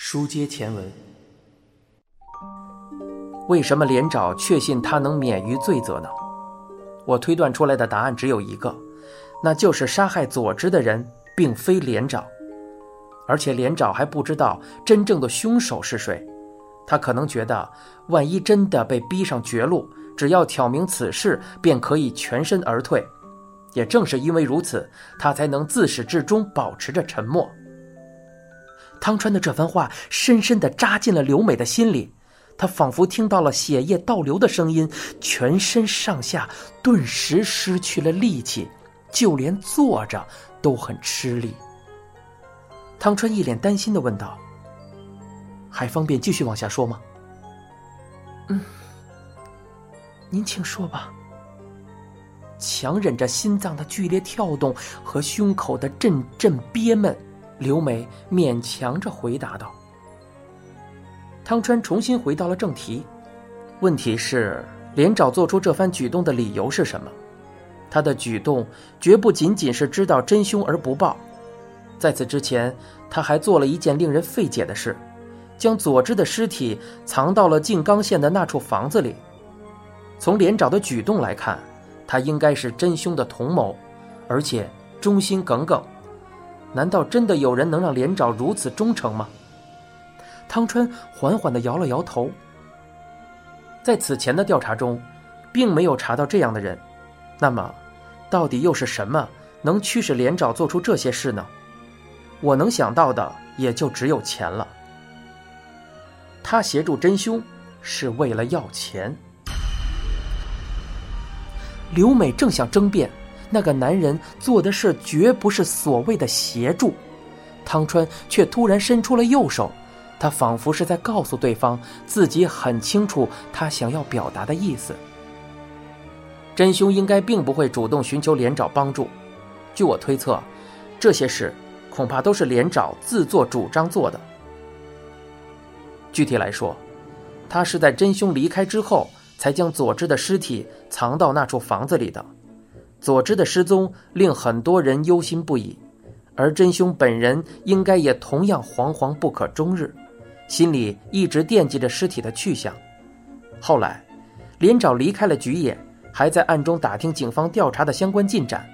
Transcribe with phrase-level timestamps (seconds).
[0.00, 0.92] 书接前文，
[3.48, 6.08] 为什么连长确信他能免于罪责呢？
[7.04, 8.72] 我推断出来的答案只有一个，
[9.42, 11.04] 那就是杀害佐之的人
[11.36, 12.24] 并非连长，
[13.26, 16.24] 而且连长还不知道真正的凶手是谁。
[16.86, 17.68] 他可能觉得，
[18.06, 23.04] 万一真的被逼上绝路，只要挑明此事，便可以全身而退。
[23.74, 24.88] 也正是因为如此，
[25.18, 27.50] 他才能自始至终保持着沉默。
[29.00, 32.12] 汤川的这番话深深地扎进了刘美的心里，
[32.56, 36.48] 她仿佛听到了血液倒流的声音，全身上下
[36.82, 38.68] 顿时失去了力气，
[39.10, 40.26] 就连坐着
[40.60, 41.54] 都很吃力。
[42.98, 44.36] 汤川一脸担心地问道
[45.70, 47.00] ：“还方便继续往下说吗
[48.50, 48.60] ？”“嗯，
[50.30, 51.12] 您请说吧。”
[52.58, 57.16] 强忍着心脏的剧烈跳动和胸口的阵阵憋闷。
[57.58, 59.72] 刘美勉强着回答道
[61.44, 63.04] ：“汤川重新回到了正题，
[63.80, 67.10] 问题是连长做出这番举动的理由是什么？
[67.90, 68.66] 他的举动
[69.00, 71.16] 绝不仅仅是知道真凶而不报，
[71.98, 72.74] 在此之前，
[73.10, 74.94] 他还做了一件令人费解的事，
[75.56, 79.14] 将佐之的尸体藏到了静冈县的那处房子里。
[80.18, 81.58] 从连长的举动来看，
[82.06, 83.74] 他应该是真凶的同谋，
[84.28, 84.68] 而且
[85.00, 85.82] 忠心耿耿。”
[86.72, 89.28] 难道真的有人能让连长如此忠诚吗？
[90.48, 92.30] 汤川缓缓的摇了摇头。
[93.82, 95.00] 在此前的调查中，
[95.52, 96.78] 并没有查到这样的人。
[97.38, 97.74] 那么，
[98.28, 99.28] 到底又是什么
[99.62, 101.46] 能驱使连长做出这些事呢？
[102.40, 104.66] 我能想到的也就只有钱了。
[106.42, 107.42] 他协助真凶
[107.82, 109.14] 是为了要钱。
[111.94, 113.10] 刘美正想争辩。
[113.50, 116.92] 那个男人做的事绝不是所谓的协助，
[117.64, 119.70] 汤川却突然伸出了右手，
[120.18, 124.94] 他仿佛是在告诉对方自己很清楚他想要表达的意思。
[126.54, 129.08] 真凶应该并不会主动寻求连长帮助，
[129.74, 130.42] 据我推测，
[130.98, 131.54] 这些事
[131.88, 134.20] 恐怕都是连长自作主张做的。
[136.12, 136.76] 具体来说，
[137.48, 142.24] 他是在真凶离开之后，才将佐治的尸体藏到那处房子里的。
[143.00, 145.78] 佐之的失踪令很多人忧心不已，
[146.34, 149.94] 而真凶本人应该也同样惶惶不可终日，
[150.48, 152.74] 心里一直惦记着尸体的去向。
[153.60, 154.04] 后来，
[154.58, 155.76] 连长离开了菊野，
[156.12, 158.68] 还在暗中打听警方调查的相关进展。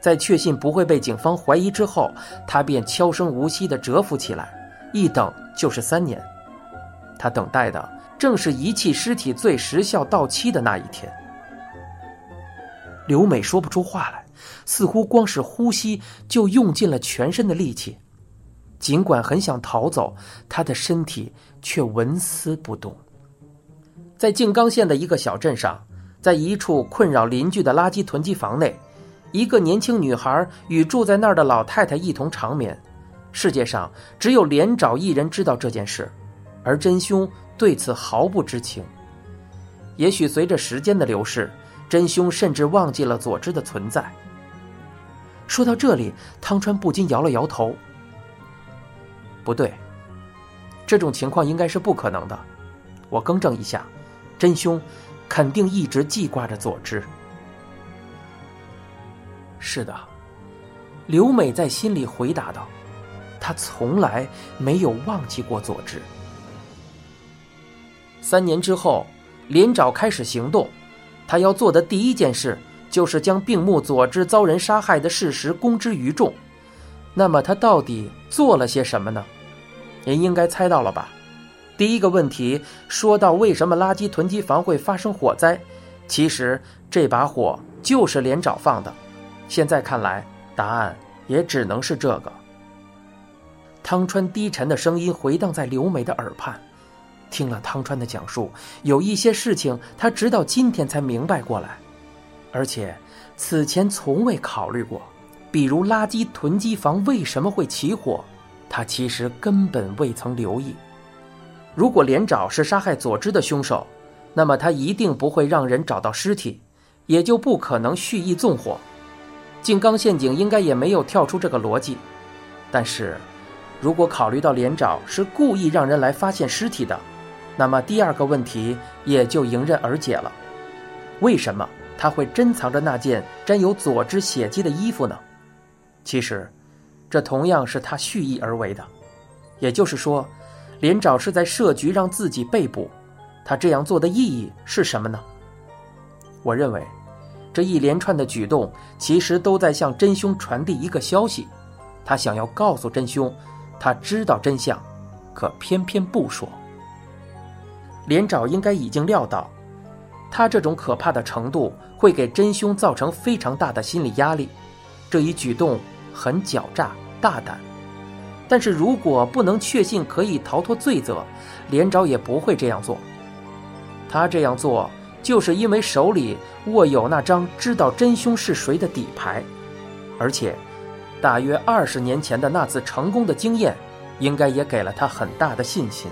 [0.00, 2.10] 在确信不会被警方怀疑之后，
[2.46, 4.48] 他便悄声无息地蛰伏起来，
[4.92, 6.22] 一等就是三年。
[7.18, 7.86] 他等待的
[8.16, 11.12] 正是遗弃尸体罪时效到期的那一天。
[13.08, 14.24] 刘美说不出话来，
[14.66, 17.96] 似乎光是呼吸就用尽了全身的力气。
[18.78, 20.14] 尽管很想逃走，
[20.46, 21.32] 她的身体
[21.62, 22.94] 却纹丝不动。
[24.18, 25.82] 在静冈县的一个小镇上，
[26.20, 28.78] 在一处困扰邻居的垃圾囤积房内，
[29.32, 32.78] 一个年轻女孩与住在那儿的老太太一同长眠。
[33.32, 36.10] 世界上只有连长一人知道这件事，
[36.62, 37.26] 而真凶
[37.56, 38.84] 对此毫不知情。
[39.96, 41.50] 也许随着时间的流逝。
[41.88, 44.12] 真凶甚至忘记了佐之的存在。
[45.46, 47.74] 说到这里，汤川不禁摇了摇头。
[49.42, 49.72] 不对，
[50.86, 52.38] 这种情况应该是不可能的。
[53.08, 53.86] 我更正一下，
[54.38, 54.78] 真凶
[55.28, 57.02] 肯定一直记挂着佐之。
[59.58, 59.98] 是的，
[61.06, 62.68] 刘美在心里回答道
[63.40, 64.28] ：“她从来
[64.58, 66.02] 没有忘记过佐之。”
[68.20, 69.06] 三年之后，
[69.48, 70.68] 连长开始行动。
[71.28, 72.58] 他要做的第一件事，
[72.90, 76.32] 就是将病目佐之遭人杀害的事实公之于众。
[77.14, 79.24] 那么他到底做了些什么呢？
[80.04, 81.10] 您应该猜到了吧？
[81.76, 85.60] 第一个问题说到为什么垃圾囤积房会发生火灾，
[86.06, 88.92] 其实这把火就是连长放的。
[89.48, 90.96] 现在看来，答案
[91.26, 92.32] 也只能是这个。
[93.82, 96.60] 汤川低沉的声音回荡在刘美的耳畔。
[97.30, 98.50] 听了汤川的讲述，
[98.82, 101.76] 有一些事情他直到今天才明白过来，
[102.52, 102.94] 而且
[103.36, 105.02] 此前从未考虑过，
[105.50, 108.24] 比如垃圾囤积房为什么会起火，
[108.68, 110.74] 他其实根本未曾留意。
[111.74, 113.86] 如果连长是杀害佐之的凶手，
[114.34, 116.60] 那么他一定不会让人找到尸体，
[117.06, 118.78] 也就不可能蓄意纵火。
[119.62, 121.96] 静冈陷阱应该也没有跳出这个逻辑。
[122.70, 123.16] 但是，
[123.80, 126.98] 如果考虑到连长是故意让人来发现尸体的，
[127.58, 130.30] 那么第二个问题也就迎刃而解了，
[131.20, 131.68] 为什么
[131.98, 135.18] 他会珍藏着那件沾有佐之血迹的衣服呢？
[136.04, 136.48] 其实，
[137.10, 138.84] 这同样是他蓄意而为的，
[139.58, 140.24] 也就是说，
[140.78, 142.88] 连长是在设局让自己被捕，
[143.44, 145.18] 他这样做的意义是什么呢？
[146.44, 146.86] 我认为，
[147.52, 151.48] 这一连串的举动其实都在向真凶传递一个消息，
[152.04, 153.34] 他想要告诉真凶，
[153.80, 154.80] 他知道真相，
[155.34, 156.48] 可偏偏不说。
[158.08, 159.48] 连长应该已经料到，
[160.30, 164.48] 他这种可怕的程度会给真凶造成非常大的心理压力，
[165.10, 165.78] 这一举动
[166.12, 167.60] 很狡诈大胆。
[168.48, 171.22] 但是如果不能确信可以逃脱罪责，
[171.70, 172.96] 连长也不会这样做。
[174.08, 174.90] 他这样做，
[175.22, 176.34] 就是因为手里
[176.68, 179.42] 握有那张知道真凶是谁的底牌，
[180.18, 180.56] 而且，
[181.20, 183.76] 大约二十年前的那次成功的经验，
[184.18, 186.10] 应该也给了他很大的信心。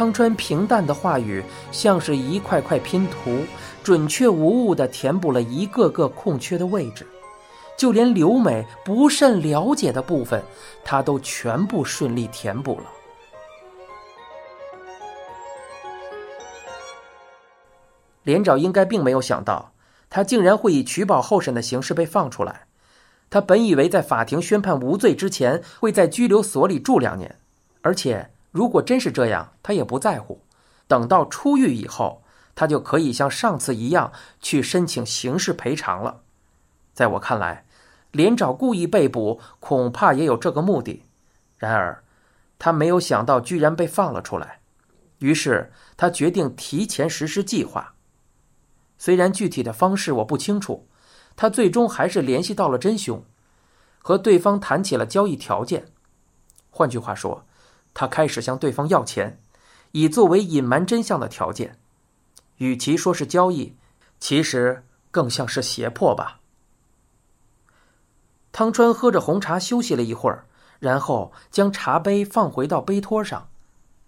[0.00, 3.44] 汤川平淡的话语像是一块块拼图，
[3.84, 7.06] 准确无误地填补了一个个空缺的位置。
[7.76, 10.42] 就连刘美不甚了解的部分，
[10.82, 12.84] 他都全部顺利填补了。
[18.22, 19.72] 连长应该并没有想到，
[20.08, 22.62] 他竟然会以取保候审的形式被放出来。
[23.28, 27.36] 他本以为在法庭宣判无罪之前，会在拘留所里住两年，
[27.82, 30.42] 而且如果真是这样，他也不在乎。
[30.86, 32.22] 等到出狱以后，
[32.54, 36.22] 他就可以像上次一样去申请刑事赔偿了。
[36.92, 37.64] 在我看来。
[38.12, 41.04] 连长故意被捕，恐怕也有这个目的。
[41.58, 42.02] 然而，
[42.58, 44.58] 他没有想到居然被放了出来，
[45.18, 47.94] 于是他决定提前实施计划。
[48.98, 50.88] 虽然具体的方式我不清楚，
[51.36, 53.22] 他最终还是联系到了真凶，
[54.00, 55.86] 和对方谈起了交易条件。
[56.70, 57.46] 换句话说，
[58.00, 59.38] 他开始向对方要钱，
[59.92, 61.78] 以作为隐瞒真相的条件。
[62.56, 63.76] 与其说是交易，
[64.18, 66.40] 其实更像是胁迫吧。
[68.52, 70.46] 汤川喝着红茶休息了一会儿，
[70.78, 73.50] 然后将茶杯放回到杯托上。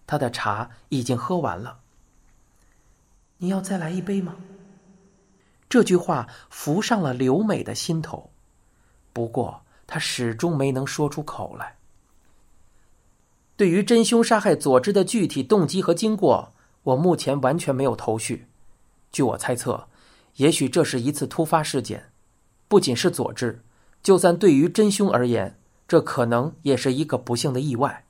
[0.06, 1.80] 他的茶已经喝完了。
[3.36, 4.36] 你要再来一杯吗？
[5.68, 8.30] 这句话浮上了刘美的心头，
[9.12, 11.76] 不过她始终没能说出口来。
[13.56, 16.52] 对于真凶杀害佐治的具体动机和经过，
[16.82, 18.46] 我目前完全没有头绪。
[19.12, 19.88] 据我猜测，
[20.36, 22.10] 也许这是一次突发事件，
[22.66, 23.62] 不仅是佐治。
[24.02, 28.04] 就算对于真凶而言，这可能也是一个不幸的意外。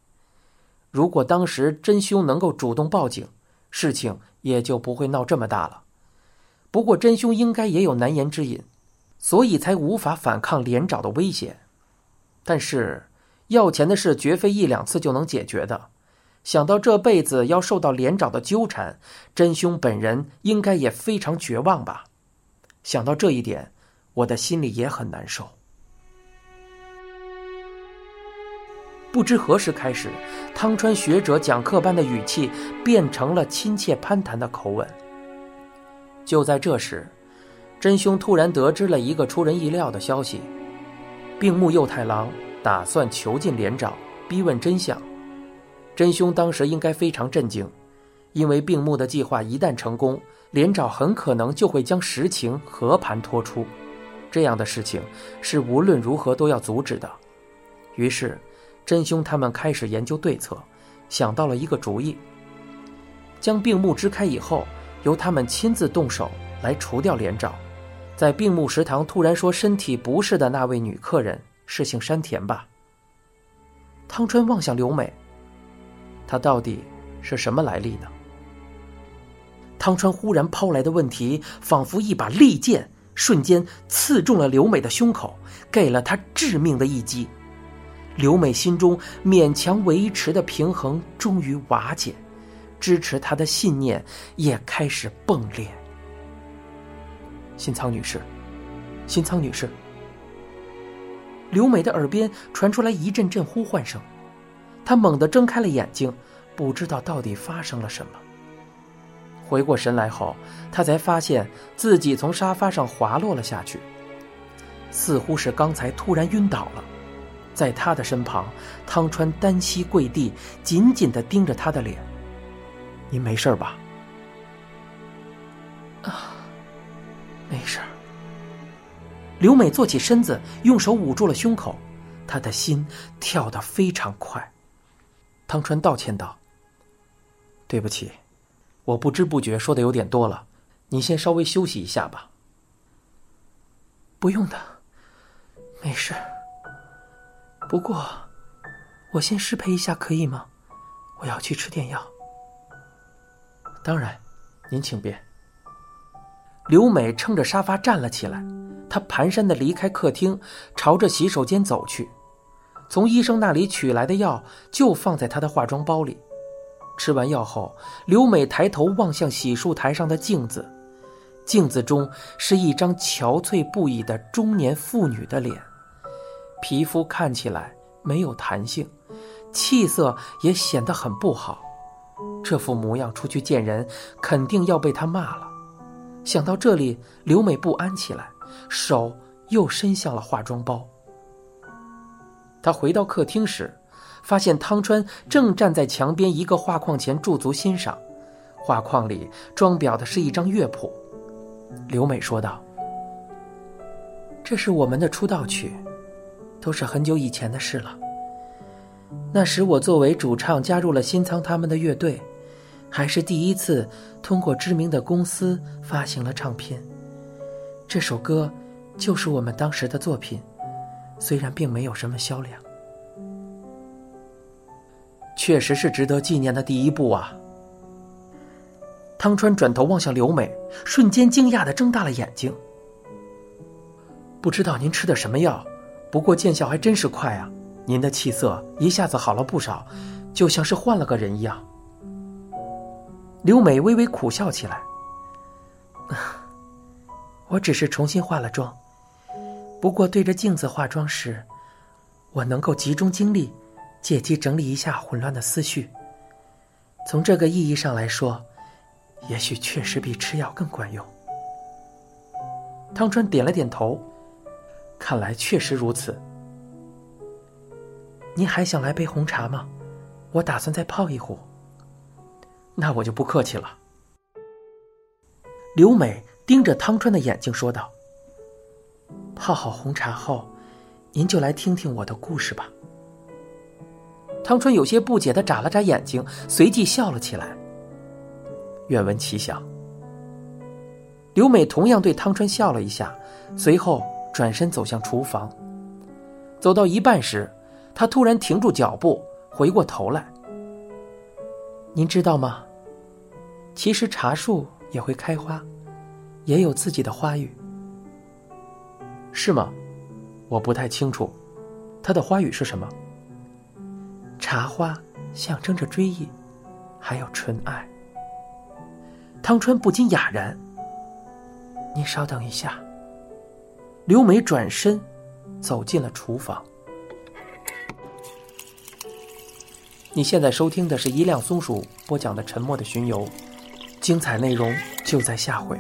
[0.90, 3.28] 如果当时真凶能够主动报警，
[3.70, 5.82] 事情也就不会闹这么大了。
[6.70, 8.62] 不过真凶应该也有难言之隐，
[9.18, 11.58] 所以才无法反抗连长的威胁。
[12.44, 13.04] 但是
[13.52, 15.88] 要钱的事绝非一两次就能解决的。
[16.44, 18.99] 想到这辈子要受到连长的纠缠，
[19.32, 22.04] 真凶本人应该也非常绝望吧？
[22.82, 23.70] 想到这一点，
[24.14, 25.49] 我的心里也很难受。
[29.12, 30.10] 不知何时开始，
[30.55, 32.50] 汤川学者讲课般的语气
[32.84, 34.88] 变成了亲切攀谈的口吻。
[36.25, 37.06] 就在这时，
[37.78, 40.40] 真凶突然得知了一个出人意料的消息：
[41.38, 42.28] 病木右太郎
[42.62, 43.92] 打算囚禁连长，
[44.28, 45.00] 逼问真相。
[45.94, 47.68] 真凶当时应该非常震惊，
[48.32, 50.20] 因为病木的计划一旦成功，
[50.50, 53.66] 连长很可能就会将实情和盘托出，
[54.30, 55.02] 这样的事情
[55.40, 57.10] 是无论如何都要阻止的。
[57.96, 58.38] 于是。
[58.84, 60.60] 真凶他们开始研究对策，
[61.08, 62.16] 想到了一个主意：
[63.40, 64.66] 将病木支开以后，
[65.04, 66.28] 由他们亲自动手
[66.64, 67.54] 来除掉连长。
[68.16, 71.40] 在病木食堂突然说身体不适的那位女客人
[71.74, 72.69] 是姓山田吧？
[74.06, 75.10] 汤川望向刘美，
[76.26, 76.84] 她到底
[77.22, 78.08] 是什么来历呢？
[79.79, 85.34] 汤川忽然抛来的问题，仿佛一把利剑，瞬间刺中了刘美的胸口，
[85.70, 87.26] 给了她致命的一击。
[88.17, 92.14] 刘美心中勉强维持的平衡终于瓦解，
[92.81, 94.05] 支持她的信念
[94.36, 95.67] 也开始崩裂。
[97.56, 98.20] 新仓女士，
[99.06, 99.70] 新仓女士。
[101.52, 104.00] 刘美的耳边传出来一阵阵呼唤声，
[104.84, 106.12] 她猛地睁开了眼睛，
[106.56, 108.12] 不知道到底发生了什么。
[109.46, 110.34] 回过神来后，
[110.72, 113.78] 她才发现自己从沙发上滑落了下去，
[114.90, 116.82] 似乎是刚才突然晕倒了。
[117.52, 118.46] 在她的身旁，
[118.86, 120.32] 汤川单膝跪地，
[120.62, 122.02] 紧紧的盯着她的脸。
[123.10, 123.76] “您没事吧
[126.02, 126.32] ？”“啊，
[129.43, 131.77] 刘美坐起身子，用手捂住了胸口，
[132.29, 132.87] 她的心
[133.19, 134.53] 跳得非常快。
[135.49, 136.39] 汤川道歉道
[137.67, 138.13] ：“对不起，
[138.84, 140.46] 我不知不觉说的有点多了，
[140.91, 142.31] 你先稍微休息一下吧。
[144.20, 144.56] ”“不用的，
[145.82, 146.15] 没事。”
[147.69, 148.06] 不过，
[149.13, 150.46] 我先失陪一下可以吗？
[151.19, 152.01] 我要去吃点药。
[153.82, 154.17] 当然，
[154.70, 155.20] 您请便。
[156.69, 158.41] 刘美撑着沙发站了起来，
[158.93, 160.39] 她蹒跚的离开客厅，
[160.77, 162.11] 朝着洗手间走去。
[162.91, 166.19] 从医生那里取来的药就放在她的化妆包里。
[166.99, 170.70] 吃完药后，刘美抬头望向洗漱台上的镜子，
[171.46, 172.06] 镜子中
[172.37, 175.58] 是一张憔悴不已的中年妇女的脸，
[176.61, 178.87] 皮肤看起来没有弹性，
[179.53, 181.63] 气色也显得很不好。
[182.44, 183.89] 这副模样出去见人，
[184.20, 185.49] 肯定要被他骂了。
[186.25, 188.29] 想到这里，刘美不安起来，
[188.68, 189.16] 手
[189.48, 190.86] 又伸向了化妆包。
[192.62, 193.72] 他回到客厅时，
[194.22, 197.98] 发现汤川正站在墙边一个画框前驻足欣赏，
[198.56, 200.92] 画框里装裱的是一张乐谱。
[201.88, 202.62] 刘美说道
[204.44, 205.72] ：“这是我们的出道曲，
[206.60, 207.98] 都是很久以前的事了。
[209.32, 212.20] 那时我作为主唱加入了新仓他们的乐队。”
[212.94, 213.88] 还是第一次
[214.20, 216.78] 通过知名的公司发行了唱片。
[217.93, 218.51] 这首歌
[218.96, 220.41] 就是我们当时的作品，
[221.19, 222.58] 虽然并没有什么销量，
[225.37, 227.37] 确实是值得纪念的第一步啊。
[229.19, 230.51] 汤川转头望向刘美，
[230.87, 232.51] 瞬间惊讶的睁大了眼睛。
[234.41, 235.63] 不知道您吃的什么药，
[236.11, 237.51] 不过见效还真是快啊！
[237.84, 239.87] 您的气色一下子好了不少，
[240.32, 241.63] 就像是换了个人一样。
[243.43, 244.81] 刘美微微苦笑起来。
[247.52, 248.74] 我只是重新化了妆，
[249.78, 251.44] 不过对着镜子化妆时，
[252.30, 253.52] 我能够集中精力，
[254.00, 255.90] 借机整理一下混乱的思绪。
[257.06, 258.42] 从这个意义上来说，
[259.28, 261.06] 也许确实比吃药更管用。
[262.94, 264.00] 汤川点了点头，
[264.98, 266.18] 看来确实如此。
[268.34, 269.68] 您还想来杯红茶吗？
[270.30, 271.38] 我打算再泡一壶。
[272.74, 273.76] 那我就不客气了。
[275.76, 277.90] 刘美盯着汤川的眼睛说道
[279.34, 280.46] ：“泡好红茶后，
[281.12, 282.68] 您就来听听我的故事吧。”
[284.44, 287.56] 汤川有些不解的眨了眨眼睛，随即笑了起来。
[288.88, 289.66] 愿闻其详。
[291.32, 293.16] 刘美同样对汤川笑了一下，
[293.56, 294.02] 随后
[294.34, 295.50] 转身走向厨房。
[296.60, 297.50] 走到一半时，
[297.94, 300.30] 她突然停住脚步，回过头来。
[301.94, 302.62] 您知道吗？
[303.74, 305.58] 其实茶树也会开花，
[306.44, 307.55] 也有自己的花语。
[309.32, 309.72] 是吗？
[310.49, 311.32] 我不太清楚，
[312.03, 312.89] 它的花语是什么？
[314.39, 314.94] 茶花
[315.32, 316.29] 象征着追忆，
[317.01, 317.89] 还有纯爱。
[319.43, 320.58] 汤川不禁哑然。
[321.94, 322.79] 您稍等一下。
[324.05, 325.01] 刘梅转身，
[325.61, 326.63] 走进了厨房。
[330.13, 333.25] 你现在收听的是一辆松鼠播讲的《沉默的巡游》，
[334.01, 335.79] 精彩内容就在下回。